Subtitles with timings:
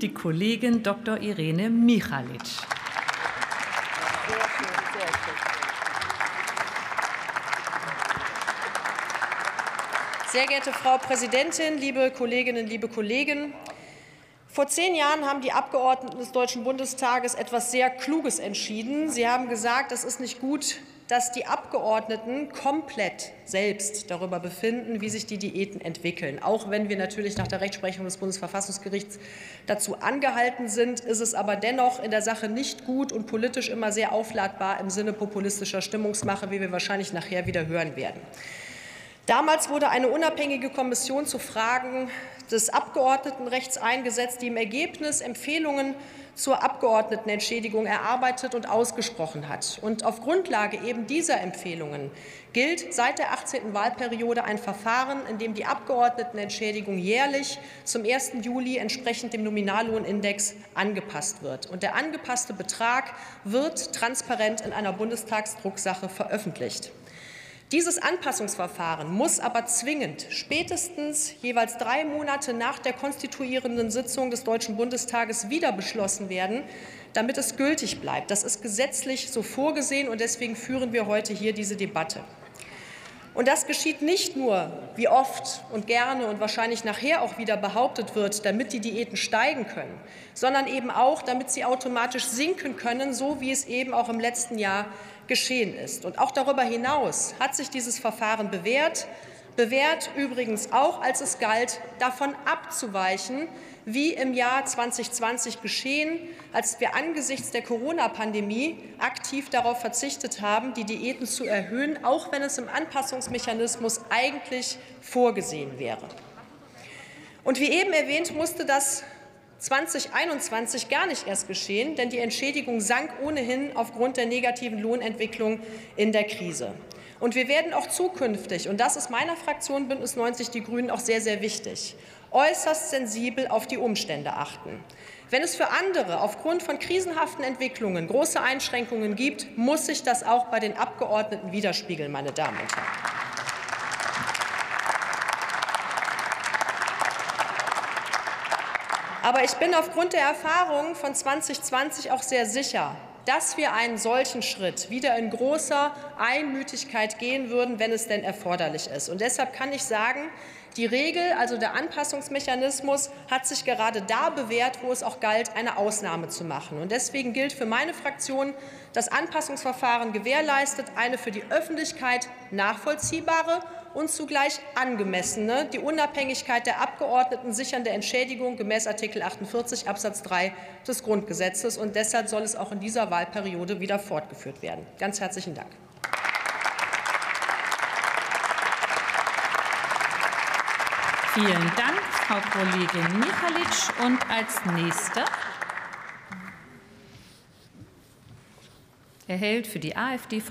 [0.00, 1.20] Die Kollegin Dr.
[1.20, 2.40] Irene Michalic.
[10.30, 13.52] Sehr geehrte Frau Präsidentin, liebe Kolleginnen, liebe Kollegen!
[14.46, 19.10] Vor zehn Jahren haben die Abgeordneten des Deutschen Bundestages etwas sehr Kluges entschieden.
[19.10, 20.76] Sie haben gesagt, es ist nicht gut,
[21.08, 26.42] dass die Abgeordneten komplett selbst darüber befinden, wie sich die Diäten entwickeln.
[26.42, 29.18] Auch wenn wir natürlich nach der Rechtsprechung des Bundesverfassungsgerichts
[29.66, 33.90] dazu angehalten sind, ist es aber dennoch in der Sache nicht gut und politisch immer
[33.90, 38.20] sehr aufladbar im Sinne populistischer Stimmungsmache, wie wir wahrscheinlich nachher wieder hören werden.
[39.24, 42.10] Damals wurde eine unabhängige Kommission zu Fragen
[42.50, 45.94] des Abgeordnetenrechts eingesetzt, die im Ergebnis Empfehlungen
[46.38, 49.78] zur Abgeordnetenentschädigung erarbeitet und ausgesprochen hat.
[49.82, 52.12] Und auf Grundlage eben dieser Empfehlungen
[52.52, 53.74] gilt seit der 18.
[53.74, 58.32] Wahlperiode ein Verfahren, in dem die Abgeordnetenentschädigung jährlich zum 1.
[58.42, 61.66] Juli entsprechend dem Nominallohnindex angepasst wird.
[61.66, 63.12] Und der angepasste Betrag
[63.42, 66.92] wird transparent in einer Bundestagsdrucksache veröffentlicht.
[67.70, 74.78] Dieses Anpassungsverfahren muss aber zwingend spätestens jeweils drei Monate nach der konstituierenden Sitzung des Deutschen
[74.78, 76.62] Bundestages wieder beschlossen werden,
[77.12, 78.30] damit es gültig bleibt.
[78.30, 82.24] Das ist gesetzlich so vorgesehen, und deswegen führen wir heute hier diese Debatte.
[83.38, 88.16] Und das geschieht nicht nur, wie oft und gerne und wahrscheinlich nachher auch wieder behauptet
[88.16, 89.96] wird, damit die Diäten steigen können,
[90.34, 94.58] sondern eben auch, damit sie automatisch sinken können, so wie es eben auch im letzten
[94.58, 94.86] Jahr
[95.28, 96.04] geschehen ist.
[96.04, 99.06] Und auch darüber hinaus hat sich dieses Verfahren bewährt,
[99.58, 103.48] bewährt übrigens auch, als es galt, davon abzuweichen,
[103.84, 106.16] wie im Jahr 2020 geschehen,
[106.52, 112.42] als wir angesichts der Corona-Pandemie aktiv darauf verzichtet haben, die Diäten zu erhöhen, auch wenn
[112.42, 116.06] es im Anpassungsmechanismus eigentlich vorgesehen wäre.
[117.42, 119.02] Und wie eben erwähnt, musste das
[119.58, 125.60] 2021 gar nicht erst geschehen, denn die Entschädigung sank ohnehin aufgrund der negativen Lohnentwicklung
[125.96, 126.74] in der Krise.
[127.20, 131.00] Und wir werden auch zukünftig, und das ist meiner Fraktion Bündnis 90 Die Grünen auch
[131.00, 131.96] sehr, sehr wichtig,
[132.30, 134.78] äußerst sensibel auf die Umstände achten.
[135.30, 140.46] Wenn es für andere aufgrund von krisenhaften Entwicklungen große Einschränkungen gibt, muss sich das auch
[140.46, 143.17] bei den Abgeordneten widerspiegeln, meine Damen und Herren.
[149.28, 152.96] Aber ich bin aufgrund der Erfahrungen von 2020 auch sehr sicher,
[153.26, 158.86] dass wir einen solchen Schritt wieder in großer Einmütigkeit gehen würden, wenn es denn erforderlich
[158.86, 159.10] ist.
[159.10, 160.30] Und deshalb kann ich sagen,
[160.78, 165.76] die Regel, also der Anpassungsmechanismus, hat sich gerade da bewährt, wo es auch galt, eine
[165.76, 166.80] Ausnahme zu machen.
[166.80, 168.54] Und deswegen gilt für meine Fraktion,
[168.92, 173.60] das Anpassungsverfahren gewährleistet eine für die Öffentlichkeit nachvollziehbare
[173.94, 180.52] und zugleich angemessene, die Unabhängigkeit der Abgeordneten sichernde Entschädigung gemäß Artikel 48 Absatz 3
[180.86, 181.76] des Grundgesetzes.
[181.78, 184.86] Und deshalb soll es auch in dieser Wahlperiode wieder fortgeführt werden.
[184.98, 185.68] Ganz herzlichen Dank.
[191.34, 194.04] Vielen Dank, Frau Kollegin Michalic.
[194.04, 195.24] Und als nächster
[199.28, 200.48] erhält für die AfD-Fraktion